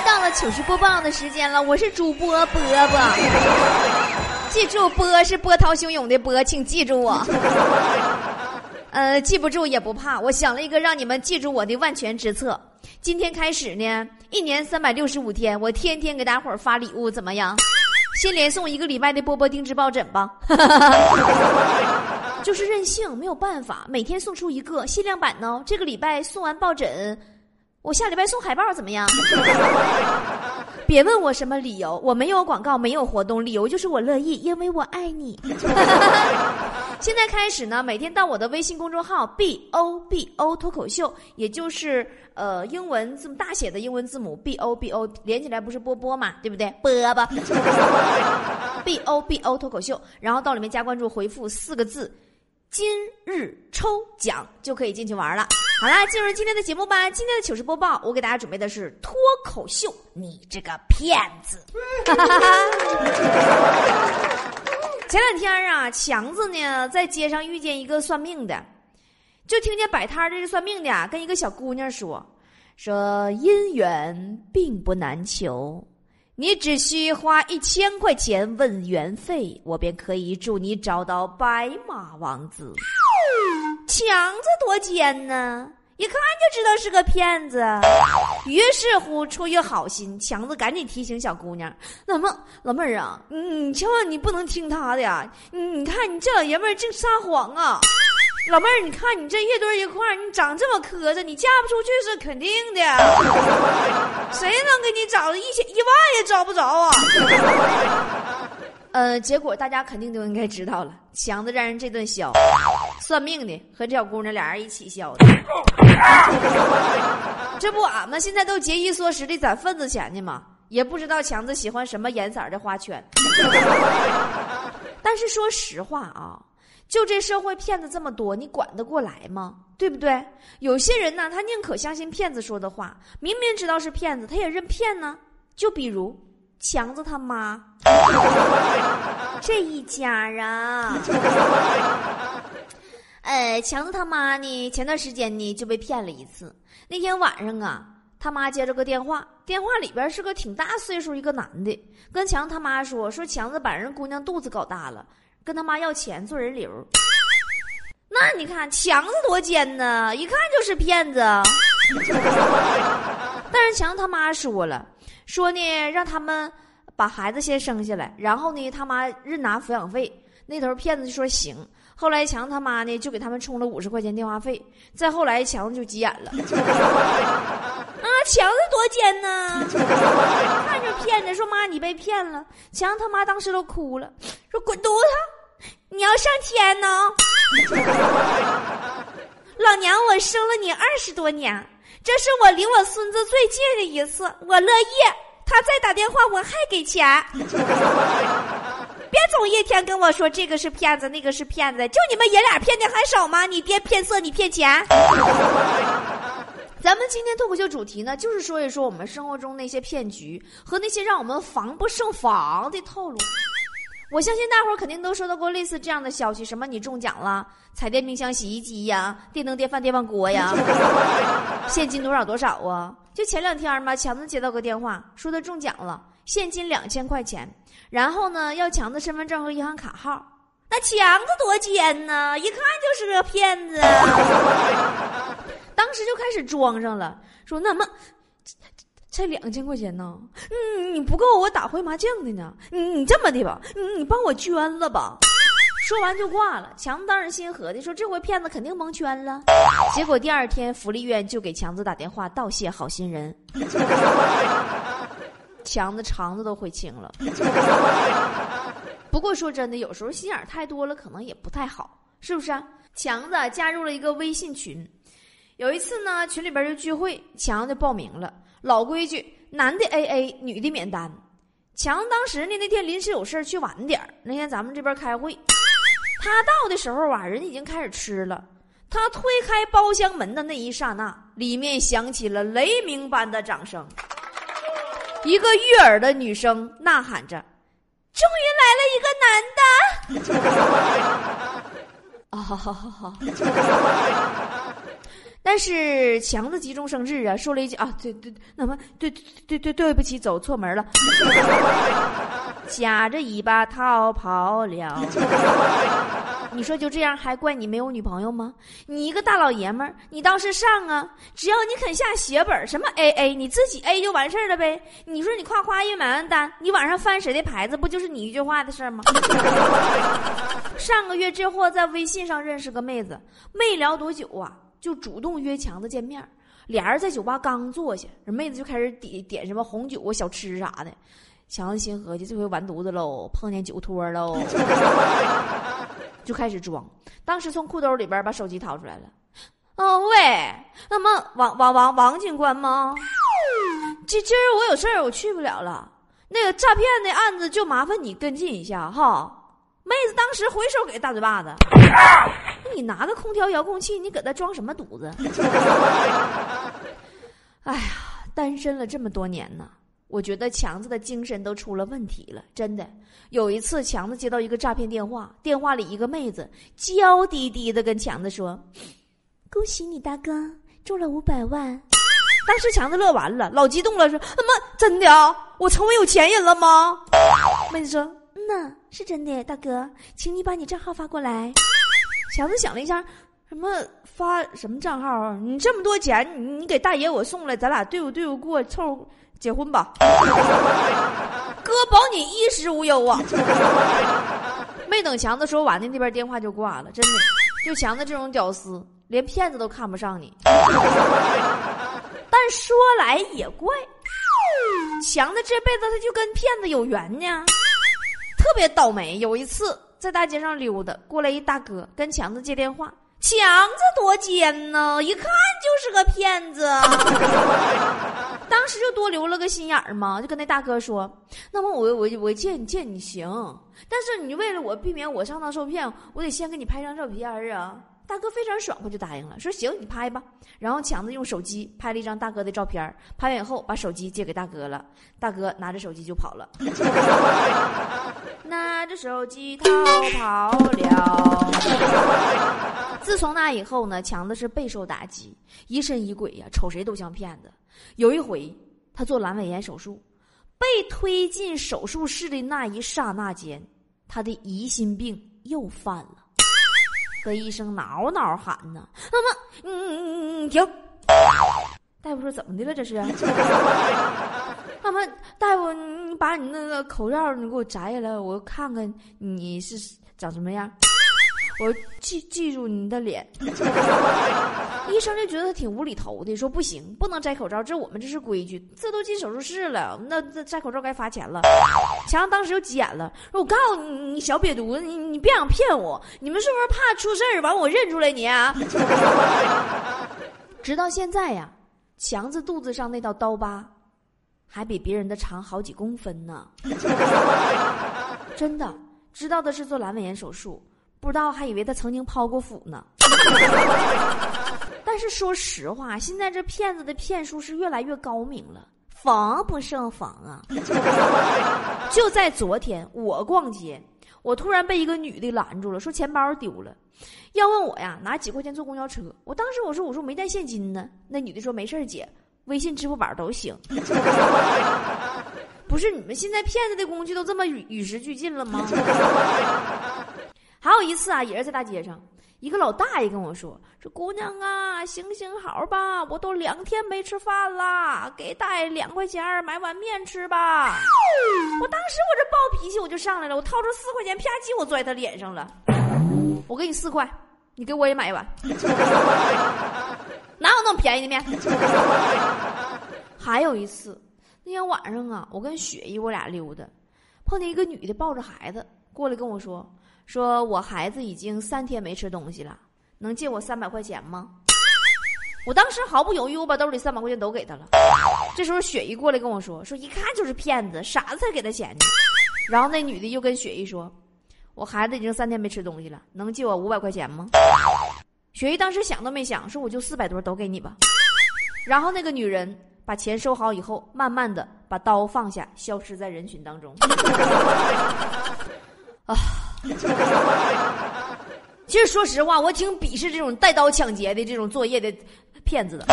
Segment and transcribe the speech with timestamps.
[0.00, 2.98] 又到了糗事播报的时间了，我是主播波波。
[4.48, 7.22] 记住，波是波涛汹涌的波，请记住我。
[8.92, 12.58] 呃，记不住也不怕，我想了一个让你们记住我的万全之策。
[13.02, 17.54] 今天开始呢，一年三百六十五天，我天天给大伙儿发礼物，怎么样？
[18.22, 20.30] 先连送一个礼拜的波波定制抱枕吧。
[22.42, 25.62] 就是任性，没有办法，每天送出一个限量版呢。
[25.66, 27.18] 这个礼拜送完抱枕，
[27.82, 29.06] 我下礼拜送海报怎么样？
[30.86, 35.38] 别问我什么理由，我没有广告，没有活动，理由就是我乐意，因为我爱你。
[37.00, 46.70] 现在开始呢，每天到我的微信公众号 b o b o 脱口秀，也就是呃英文字母大写的英文字母 b o b o 连起来不是波波嘛，对不对？
[46.82, 47.26] 波波
[48.84, 52.14] b o b o 脱口秀，然后到里面加关注，回复四个字。
[52.70, 52.86] 今
[53.24, 55.46] 日抽奖就可以进去玩了。
[55.80, 57.08] 好啦，进入今天的节目吧。
[57.08, 61.58] 今天的糗事播报，我给大家准备的是脱口秀，你这个骗子！
[65.08, 68.62] 前两天啊，强子呢在街上遇见一个算命的，
[69.46, 72.22] 就听见摆摊的这算命的啊跟一个小姑娘说
[72.76, 75.82] ：“说姻缘并不难求，
[76.34, 82.70] 你只需花一千块钱问缘费，我便可以助你找到白马王子。”
[83.90, 87.58] 强子多奸呢，一看就知道是个骗子。
[88.46, 91.74] 于是乎，出于好心，强子赶紧提醒小姑娘
[92.06, 92.28] ：“老妹，
[92.62, 95.28] 老妹儿啊，你你千万你不能听他的呀！
[95.50, 97.80] 你你看你这老爷们儿净撒谎啊！
[98.48, 102.80] 老妹儿，你看你这一堆一块儿，你长这么磕碜，你嫁不出去是肯定的。
[104.32, 106.90] 谁能给你找一千一万也找不着啊！”
[108.92, 112.32] 呃，结果大家肯定都应该知道了，强子让人这顿削，
[113.00, 115.26] 算命的和这小姑娘俩人一起削的。
[117.58, 123.02] 这不，俺们现在都节衣缩食的攒份子钱呢嘛，也不知道强子喜欢什么颜色的花圈。
[125.02, 126.38] 但是说实话啊，
[126.88, 129.54] 就这社会骗子这么多，你管得过来吗？
[129.76, 130.22] 对不对？
[130.58, 135.16] 有些人呢，他宁可相信骗子说的话，明明知道是骗子，他也认骗呢。
[135.56, 136.18] 就比如
[136.60, 137.62] 强子他妈。
[139.40, 140.98] 这一家啊，
[143.30, 144.70] 呃，强子他妈呢？
[144.70, 146.52] 前段时间呢就被骗了一次。
[146.88, 147.86] 那天晚上啊，
[148.18, 151.80] 他妈接着个电话，电话里边是个挺大岁数一个男的，
[152.12, 155.06] 跟强子他妈说说强子把人姑娘肚子搞大了，
[155.44, 156.68] 跟他妈要钱做人流。
[158.08, 161.20] 那你看强子多奸呢，一看就是骗子。
[163.52, 164.84] 但是强子他妈说了，
[165.26, 166.52] 说呢让他们。
[166.96, 170.12] 把孩子先生下来，然后呢，他妈认拿抚养费。
[170.44, 171.56] 那头骗子就说行。
[172.00, 174.58] 后来强他妈呢就给他们充了五十块钱电话费。
[174.96, 179.66] 再后来强子就急眼了， 啊，强子多奸呢！
[180.66, 182.42] 看着骗子说妈你被骗了。
[182.72, 184.10] 强他妈当时都哭了，
[184.50, 187.12] 说滚犊子，你要上天呢！
[189.58, 191.54] 老娘我生了你二十多年，
[192.02, 194.86] 这是我离我孙子最近的一次，我乐意。
[195.44, 197.04] 他再打电话，我还给钱。
[199.10, 203.46] 别总一天跟我说这个是骗子，那个是骗子，就你们爷俩骗的还少吗？
[203.46, 204.84] 你爹骗色，你骗钱。
[206.82, 213.18] 咱们今天脱口秀主题呢，就是说一说我们生活中那些骗局和那些让我们防不胜防的套路。
[214.10, 220.54] 我相信大伙儿肯定都收到过类似这样的消息，什么你中奖了，彩电、冰箱、洗衣机呀，电灯、电饭、电饭锅呀，
[221.68, 222.94] 现金多少多少啊？
[223.12, 227.52] 就前两天嘛，强子接到个电话，说他中奖了，现金两千块钱，
[227.90, 230.24] 然后呢要强子身份证和银行卡号。
[230.70, 233.80] 那强子多奸呢，一看就是个骗子，
[235.74, 237.84] 当时就开始装上了，说那么。
[239.10, 240.16] 才两千块钱呢，
[240.52, 242.54] 嗯，你不够我打回麻将的呢。
[242.70, 245.18] 你你这么的吧，你你帮我捐了吧。
[245.88, 246.72] 说完就挂了。
[246.76, 249.42] 强子当然心合的说，这回骗子肯定蒙圈了。
[249.92, 253.34] 结果第二天福利院就给强子打电话道谢好心人。
[255.70, 257.12] 强子肠子都悔青了。
[259.08, 262.60] 不过说真的，有时候心眼太多了，可能也不太好，是不是啊？
[262.96, 264.84] 强子加入了一个微信群，
[265.58, 268.34] 有一次呢，群里边就聚会，强子报名了。
[268.62, 271.08] 老规矩，男的 A A，女的免单。
[271.76, 275.38] 强子当时呢那天临时有事去晚点儿，那天咱们这边开会，
[276.20, 278.44] 他到的时候啊，人已经开始吃了。
[278.90, 283.86] 他推开包厢门的那一刹那，里面响起了雷鸣般的掌声。
[285.24, 287.42] 一个悦耳的女声呐喊着
[288.14, 290.40] ：“终于来了一个男的！”
[292.30, 293.12] 啊， 好好好好。
[295.42, 299.10] 但是强子急中生智啊，说了一句啊，对对，那么对
[299.46, 300.84] 对对对不起，走错门了，
[302.68, 305.02] 夹着尾巴逃跑了。
[306.52, 308.52] 你说就这样还怪你没有女朋友吗？
[308.86, 311.08] 你一个大老爷们儿，你倒是上啊！
[311.34, 314.80] 只要你肯下血本，什么 A A，你自己 A 就完事儿了呗。
[315.04, 319.02] 你说你夸夸一买完单，你晚上翻谁的牌子，不就是你一句话的事儿吗？
[320.76, 323.20] 上个月这货在微信上认识个妹子，
[323.52, 324.56] 没聊多久啊。
[324.80, 326.26] 就主动约强子见面，
[326.66, 330.90] 俩人在酒吧刚坐下，这妹子就开始点点什么红酒啊、小吃啥的。
[331.48, 334.40] 强子心合计，这回完犊子喽，碰见酒托喽，
[336.24, 336.84] 就开始装。
[337.24, 339.02] 当时从裤兜里边把手机掏出来了。
[339.76, 340.54] 哦喂，
[340.90, 342.94] 那么王王王王警官吗？
[344.06, 345.90] 今今儿我有事儿，我去不了了。
[346.28, 349.36] 那个诈骗的案子就麻烦你跟进一下哈。
[349.82, 351.54] 妹子当时回手给大嘴巴子。
[352.74, 355.10] 你拿个空调遥控器，你搁那装什么犊子？
[357.64, 357.80] 哎呀，
[358.34, 359.68] 单身了这么多年呢，
[360.10, 362.44] 我觉得强子的精神都出了问题了。
[362.54, 362.88] 真的，
[363.30, 368.60] 有一次强子接到一个诈骗电话，电话里一个妹子娇滴滴的跟强子说
[369.50, 370.32] ：“恭喜你大哥
[370.84, 371.80] 中了五百万。”
[372.46, 375.34] 当时强子乐完了，老激动了，说：“他妈真的啊？
[375.58, 376.98] 我成为有钱人了吗？”
[377.72, 378.02] 妹子说
[378.34, 381.52] ：“嗯呐，是真的，大哥，请你把你账号发过来。”
[382.34, 383.04] 强子想了一下，
[383.48, 383.68] 什么
[384.04, 385.38] 发什么账号啊？
[385.42, 389.08] 你这么多钱，你你给大爷我送来，咱俩对付对付过，凑
[389.40, 389.92] 结婚吧。
[391.64, 393.18] 哥保你衣食无忧啊！
[394.88, 396.90] 没等强子说完呢，那边电话就挂了。
[396.92, 397.18] 真的，
[397.64, 400.32] 就强子这种屌丝，连骗子都看不上你。
[400.44, 403.74] 但说来也怪，
[405.12, 407.44] 强子这辈子他就跟骗子有缘呢，
[408.38, 409.18] 特别倒霉。
[409.18, 409.76] 有一次。
[410.00, 412.90] 在大街上溜达，过来一大哥跟强子接电话。
[413.20, 413.38] 强
[413.68, 415.26] 子多奸呢，一看
[415.62, 416.66] 就是个骗子。
[418.50, 421.10] 当时就多留了个心眼儿嘛，就跟那大哥说
[421.50, 423.30] ：“那么我我我借你借你行，
[423.88, 427.80] 但是你为了我避免我上当受骗，我得先给你拍张照片啊。”
[428.10, 430.20] 大哥非常爽快就答应了，说：“行，你拍吧。”
[430.58, 434.84] 然后强子用手机拍了一张大哥的照片，拍完以后把手机借给大哥了。
[435.20, 436.48] 大哥拿着手机就跑了，
[438.42, 439.64] 拿着手机逃
[440.18, 441.50] 跑了。
[443.00, 445.32] 自从那以后呢，强子是备受打击，
[445.68, 447.50] 疑神疑鬼呀，瞅谁都像骗子。
[447.96, 448.54] 有一回
[448.92, 450.02] 他做阑尾炎手术，
[450.58, 453.62] 被推进手术室的那一刹那间，
[454.08, 456.16] 他的疑心病又犯了。
[457.22, 460.66] 跟医生挠挠喊呢，那么，嗯，停。
[462.00, 462.74] 大夫说怎么的了？
[462.74, 462.94] 这是？
[464.82, 465.06] 那么，
[465.38, 469.76] 大夫，你把你那个口罩你给我摘下来，我看看你是
[470.16, 470.70] 长什么样。
[471.62, 471.70] 我
[472.00, 473.30] 记记住你的脸，
[474.90, 481.42] 医生就觉得他挺无厘头的，说不行，不能摘口罩，这我们这是规矩，这都进手术室了，那这摘口罩该罚钱了。
[482.08, 488.54] 强当时就急眼了，说我告诉你，你小瘪犊子，你你别想骗我，你们是不是怕出事儿，完我认出来你啊？
[490.62, 491.50] 直到现在呀，
[491.96, 493.64] 强子肚子上那道刀疤，
[494.46, 496.46] 还比别人的长好几公分呢。
[498.36, 498.74] 真的，
[499.12, 500.62] 知道的是做阑尾炎手术。
[501.00, 502.84] 不知道还以为他曾经剖过腹呢。
[504.84, 510.42] 但是说实话，现在这骗子的骗术是越来越高明了，防不胜防啊！
[511.90, 513.80] 就在昨天，我逛街，
[514.22, 516.76] 我突然被一个女的拦住了，说钱包丢了，
[517.32, 519.02] 要问我呀拿几块钱坐公交车。
[519.24, 520.88] 我当时我说我说我没带现金呢。
[521.08, 522.08] 那女的说没事姐，
[522.44, 523.56] 微信、支付宝都行。
[525.68, 528.66] 不是你们现在骗子的工具都这么与与时俱进了吗？
[530.58, 531.98] 还有一次啊，也是在大街上，
[532.40, 540.74] 一个老大爷跟我说：“说姑娘啊，行行好吧，我都两天没吃饭了，给大爷两块钱买碗面吃吧。”
[541.60, 545.46] 我当时我这暴脾气我就上来了，我掏出四块钱，啪叽我拽他脸上了。
[546.46, 547.08] 我给你四块，
[547.54, 548.26] 你给我也买一碗。
[550.38, 551.22] 哪有那么便宜的面？
[553.18, 554.00] 还有一次，
[554.44, 556.64] 那天晚上啊，我跟雪姨我俩溜达，
[557.26, 559.70] 碰见一个女的抱着孩子过来跟我说。
[560.10, 562.58] 说我孩子已经三天没吃东西了，
[562.98, 564.28] 能借我三百块钱吗？
[565.46, 567.68] 我当时毫不犹豫，我把兜里三百块钱都给他了。
[568.34, 571.86] 这时候雪姨过来跟我说：“说一看就是骗子，傻子才给他钱呢。”
[572.50, 573.88] 然后那女的又跟雪姨说
[574.56, 577.28] ：“我孩子已经三天没吃东西了，能借我五百块钱吗？”
[578.34, 580.74] 雪姨当时想都没想，说：“我就四百多，都给你吧。”
[581.64, 582.52] 然后那个女人
[582.84, 586.74] 把钱收好以后，慢慢的把刀放下，消失在人群当中。
[589.06, 589.14] 啊。
[591.66, 594.92] 其实说实话，我挺鄙视这种带刀抢劫的这种作业的
[595.44, 595.86] 骗子的。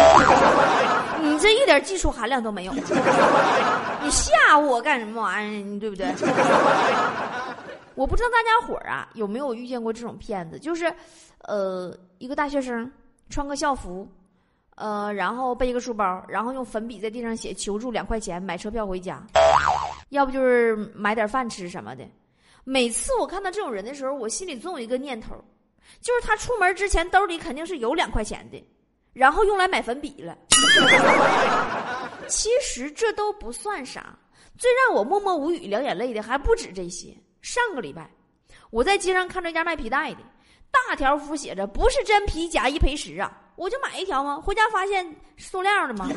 [1.22, 2.74] 你这一点技术含量都没有，
[4.02, 5.64] 你吓唬我干什么玩意儿？
[5.64, 6.08] 你对不对？
[7.96, 10.60] 我不知道大家伙儿啊有没有遇见过这种骗子？
[10.60, 10.94] 就是，
[11.48, 12.92] 呃，一个大学生
[13.30, 14.08] 穿个校服，
[14.76, 19.22] 呃，然后背一个书包，然后用粉笔在地上写“求助两块钱，买车票回家”，
[20.10, 22.04] 要不就是买点饭吃什么的。
[22.70, 25.42] 每次我看到这种人的时候，我心里总有一个念头。
[26.02, 28.62] 就是他出门之前兜里肯定是有两块钱的，
[29.14, 30.38] 然后用来买粉笔了。
[32.28, 34.14] 其实这都不算啥，
[34.58, 37.16] 最让我默默无语、两眼泪的还不止这些。
[37.42, 38.12] 上个礼拜，
[38.70, 40.20] 我在街上看着一家卖皮带的，
[40.70, 44.42] 大条幅写着“不是真皮，假一赔十”啊，我就买一条吗？
[44.44, 46.10] 回家发现塑料的吗？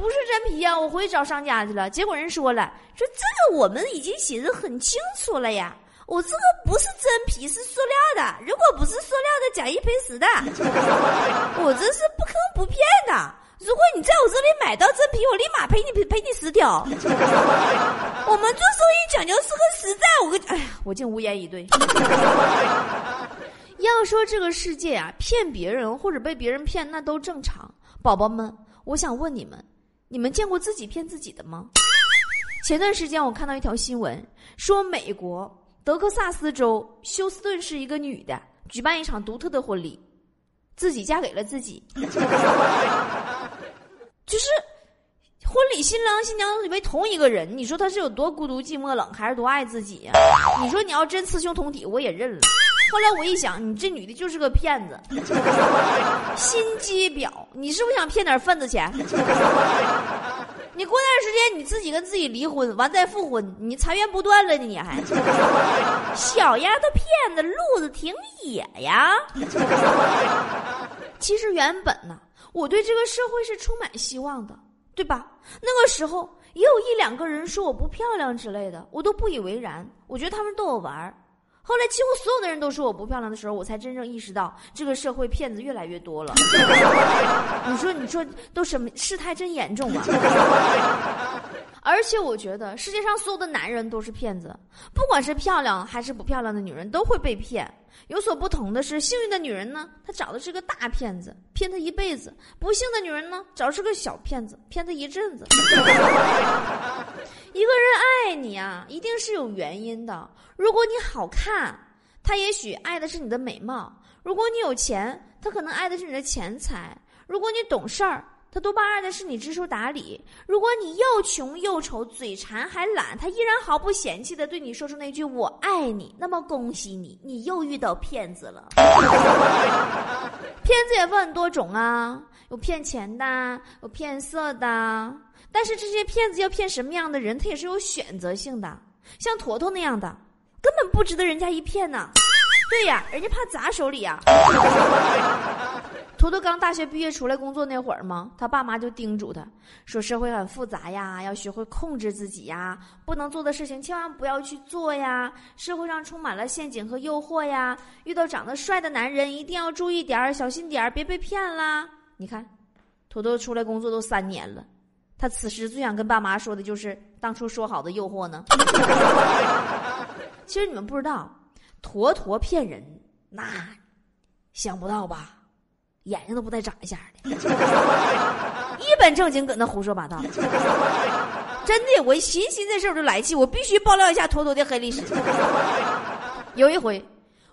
[0.00, 0.78] 不是真皮呀！
[0.78, 5.76] 我回去找商家去了，结果人说了，说这个我们已经写的很清楚了呀。
[6.06, 8.34] 我这个不是真皮，是塑料的。
[8.46, 10.26] 如果不是塑料的，假一赔十的。
[11.62, 13.34] 我这是不坑不骗的。
[13.58, 16.82] 如果你在我这里买到真皮，我立马赔你赔赔你十条。
[16.86, 16.88] 我
[18.40, 20.06] 们做生意讲究是个实在。
[20.24, 21.66] 我跟哎呀，我竟无言以对。
[23.78, 27.70] 要说这个世界啊，骗别人或者被别人骗，那都正常。
[28.02, 29.62] 宝宝们，我想问你们，
[30.08, 31.66] 你们见过自己骗自己的吗？
[32.66, 35.54] 前段时间我看到一条新闻，说美国。
[35.84, 38.38] 德克萨斯州休斯顿市一个女的
[38.68, 39.98] 举办一场独特的婚礼，
[40.76, 42.04] 自己嫁给了自己， 就
[44.38, 44.44] 是
[45.46, 50.12] 婚礼新郎新娘以为同一个人，你说他是有多孤独寂寞冷，还是多爱自己呀？
[50.62, 52.40] 你说你要真雌雄同体，我也认了。
[52.92, 55.00] 后来我一想，你这女的就是个骗子，
[56.36, 56.67] 新
[57.08, 58.92] 表，你是不是想骗点份子钱？
[60.74, 64.64] 你过段时间你自己跟自己离婚，完再复婚，你财源不断了呢？
[64.64, 65.02] 你还
[66.14, 69.12] 小丫头片子路子挺野呀。
[71.18, 72.20] 其实原本呢，
[72.52, 74.56] 我对这个社会是充满希望的，
[74.94, 75.26] 对吧？
[75.60, 81.12] 那个时候也有一两个人说我不漂亮之类的，我都不以为然，我觉得他们逗我玩。
[81.68, 86.32] 后来几乎所有的人都说我不漂亮的时候，我才真正意识到这个社会骗子越来越多了。
[87.68, 90.02] 你说，你说，都什么事态真严重啊！
[91.84, 94.54] 而且我觉得世界上所有的男人都是骗子，
[94.94, 97.70] 不管是漂亮还是不漂亮的女人都会被骗。
[98.06, 105.44] 有所不同的是，幸运的女人呢，她找的是个大骗子，骗她一辈子；不幸的女人呢，找的是个小骗子，骗她一阵子。
[107.58, 107.84] 一个人
[108.30, 110.30] 爱你啊，一定是有原因的。
[110.56, 111.76] 如果你好看，
[112.22, 116.96] 他也许爱的是你的美貌；如果你有钱，他可能爱的是你的钱财；
[117.26, 126.14] 如果你懂事儿，他多半爱的是你知书达理；如果你又穷又丑、嘴馋还懒，他依然毫不嫌弃的对你说出那句“我爱你”。
[126.16, 128.68] 那么恭喜你，你又遇到骗子了。
[130.62, 135.12] 骗子也分很多种啊，有骗钱的，有骗色的。
[135.50, 138.78] 但是这些骗子要骗什么样的人，他也是有选择性的。
[139.18, 140.14] 像坨坨那样的，
[140.60, 142.10] 根本不值得人家一骗呢。
[142.70, 144.20] 对呀，人家怕砸手里呀。
[146.18, 149.46] 坨坨刚大学毕业出来工作那会儿嘛，他爸妈就叮嘱他
[149.86, 152.76] 说：“社会很复杂呀，要学会控制自己呀，
[153.06, 155.32] 不能做的事情千万不要去做呀。
[155.56, 161.88] 社会上充满了陷阱和诱惑呀，遇到长得帅的男人一定要注意点儿，小心点儿，别被骗啦。”
[162.18, 162.44] 你看，
[163.08, 164.64] 坨坨出来工作都三年了。
[165.18, 168.44] 他此时最想跟爸妈说的就是当初说好的诱惑呢。
[170.46, 171.30] 其实你们不知道，
[171.82, 172.82] 坨坨骗人，
[173.28, 173.44] 那
[174.52, 175.34] 想不到吧？
[176.04, 177.30] 眼睛都不带眨一下的，
[178.80, 180.22] 一本正经搁那胡说八道。
[181.66, 185.02] 真的，我一寻思这事我就来气，我必须爆料一下坨坨的黑历史。
[186.54, 187.04] 有一回。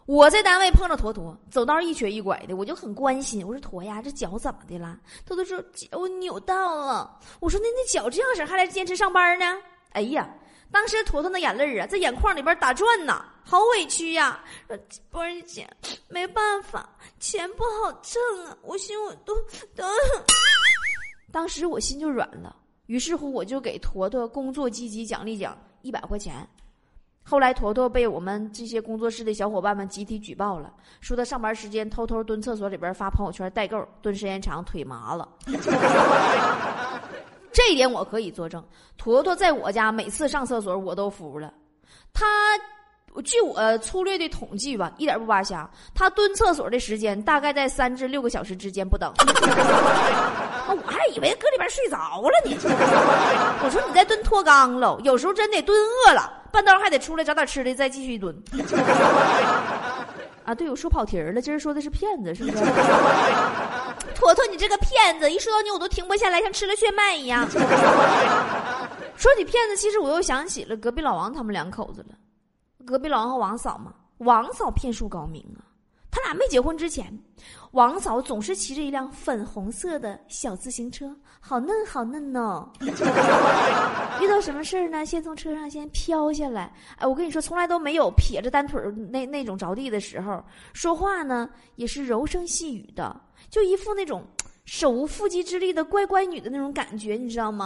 [0.06, 3.46] 我在单位碰着坨坨，走道一瘸一拐的，我就很关心。
[3.46, 9.46] 我说：“坨呀，这脚怎么的了？”坨坨说：“脚扭到了。”我说：“那那脚这样式还来坚持上班呢？”
[9.94, 10.30] 哎呀，
[10.72, 14.44] 当时坨坨那眼泪啊，在眼眶里边打转呢，好委屈呀！
[15.10, 15.68] 波儿姐，
[16.08, 16.88] 没办法，
[17.20, 19.36] 钱不好挣啊，我心我都
[19.76, 19.84] 都。
[21.34, 26.48] 当时我心就软了，于是乎我就给坨坨工作积极奖励奖一百块钱。
[27.28, 35.28] 后来坨坨被我们这些工作室的小伙伴们集体举报了，说他上班时间偷偷蹲厕所里边发朋友圈代购，蹲时间长腿麻了。
[37.52, 38.64] 这一点我可以作证，
[38.96, 41.52] 坨坨在我家每次上厕所我都服了。
[42.14, 42.26] 他，
[43.16, 49.10] 我据我粗略的统计吧，一点不扒瞎，他蹲厕所的时间大概在三至六个小时之间不等。
[50.68, 52.52] 我还以为搁里边睡着了呢。
[53.64, 58.36] 我说你在蹲脱肛了，有时候真得蹲饿了，半道还得出来找点吃的，再继续蹲。
[60.44, 62.58] 啊，对，我说跑题儿了，今儿说的是骗子，是不是？
[64.14, 67.50] 坨坨，你这个骗子，一说到你我都停不下来，像吃了炫迈一样。
[69.16, 72.08] 说起骗子，其实我又想起了隔壁老王他们两口子了。
[72.86, 75.66] 隔壁老王和王嫂嘛，王嫂骗术高明啊。
[76.12, 77.12] 他俩没结婚之前，
[77.72, 82.72] 王嫂总是骑着一辆粉红色的小自行车，好嫩好嫩呢。
[84.22, 85.06] 遇到什么事儿呢？
[85.06, 86.74] 先从车上先飘下来。
[86.96, 90.42] 哎，我跟你说，从来都没有撇着单腿儿那那种着地的时候。
[90.72, 93.14] 说话呢，也是柔声细语的，
[93.50, 94.26] 就一副那种
[94.64, 97.66] 手无缚鸡之力的乖乖女的那种感觉，你知道吗？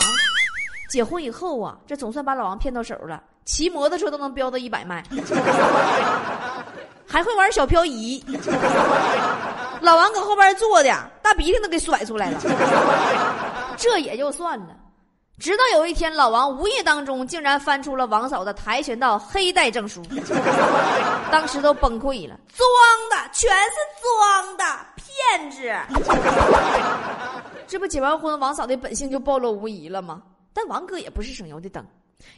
[0.90, 5.04] 结婚以后啊，这总算把老王骗到手了，骑摩托车都能飙到一百迈。
[7.08, 8.24] 还会玩小漂移，
[9.82, 10.94] 老王搁后边坐的，
[11.24, 12.40] 大鼻涕都给甩出来了。
[13.78, 14.76] 这也就算了，
[15.40, 20.04] 直到有一天，老王无意当中竟然翻出了王嫂的跆拳道黑带证书，
[21.32, 22.68] 当时都崩溃了，装
[23.10, 24.64] 的，全是装的，
[24.96, 25.74] 骗子。
[27.68, 30.22] 这不结完婚，王嫂的本性就暴露无遗了吗？
[30.54, 31.86] 但王哥也不是省油的灯。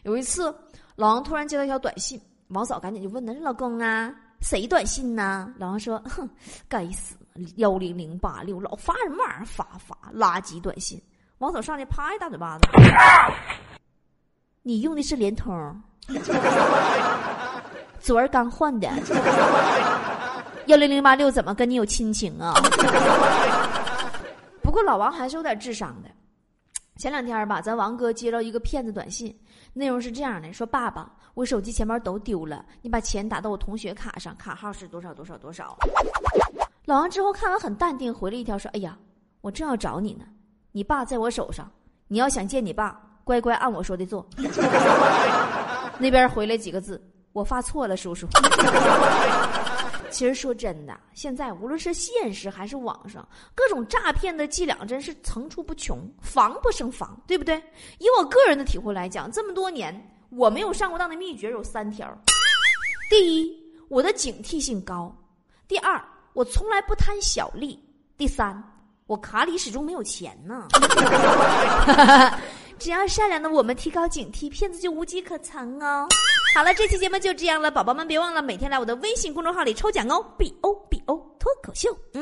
[0.04, 0.54] 有一次，
[0.96, 5.54] 老王突然接到一条短信，王嫂赶紧就问他：“老公啊？”谁短信呢？
[5.58, 6.30] 老王说：“哼，
[6.68, 7.16] 该死，
[7.58, 9.46] 幺零零八六老发什么玩意儿？
[9.46, 11.02] 发发垃圾短信！”
[11.40, 12.68] 王嫂上去啪一大嘴巴子。
[14.64, 15.82] 你用的是联通，
[18.00, 18.88] 昨儿刚换的。
[20.68, 22.54] 幺零零八六怎么跟你有亲情啊？
[24.62, 26.10] 不过老王还是有点智商的。
[26.98, 29.36] 前两天吧，咱王哥接到一个骗子短信，
[29.74, 31.12] 内容是这样的：说爸爸。
[31.34, 35.78] 我手机钱包都丢了，你把钱打到我同学卡上，卡号是多少多少多少。
[36.84, 38.98] 老王之后看完很淡定，回了一条说：“哎呀，
[39.40, 40.26] 我正要找你呢，
[40.74, 41.72] 你爸在我手上，
[42.10, 44.28] 你要想见你爸，乖乖按我说的做。
[45.98, 47.02] ”那边回来几个字
[47.32, 48.28] ：“我发错了，叔叔。”
[50.12, 57.56] 其实说真的，现在无论是现实还是网上，各种诈骗的伎俩真是层出不穷，防不胜防，对不对？
[57.98, 60.10] 以我个人的体会来讲，这么多年。
[60.30, 62.10] 我没有上过当的秘诀有三条：
[63.10, 63.54] 第一，
[63.90, 65.14] 我的警惕性高；
[65.68, 67.78] 第二，我从来不贪小利；
[68.18, 68.64] 第三，
[69.08, 70.68] 我卡里始终没有钱呢。
[72.80, 76.08] 只要善良的我们提高警惕，骗子就无机可乘哦。
[76.54, 81.98] 好了，这期节目就这样了，宝宝们别忘了每天来我的微信公众号里抽奖哦！B O B O 脱口秀。
[82.14, 82.22] 嗯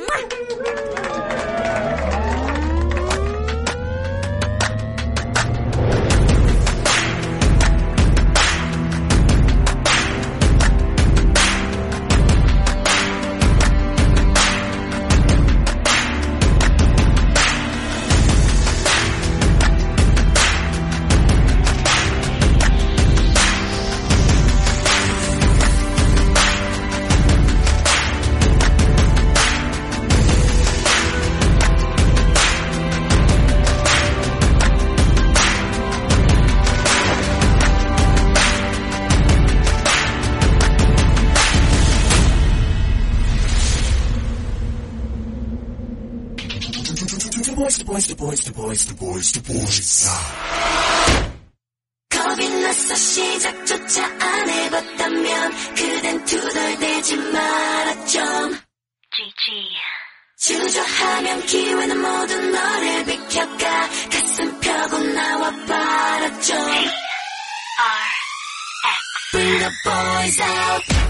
[47.69, 50.10] boys, boys, boys, boys, boys, boys.
[52.10, 58.60] 겁이 나서 시작조차 안 해봤다면 그댄 투덜대지 말아 좀.
[59.12, 59.69] GG.
[60.39, 66.58] 주저하면 기회는 모두 너를 비켜가 가슴 펴고 나와 봐라 좀.
[66.58, 66.89] P R
[68.86, 69.32] X.
[69.32, 71.08] Bring the boys out.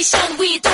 [0.00, 0.67] generation we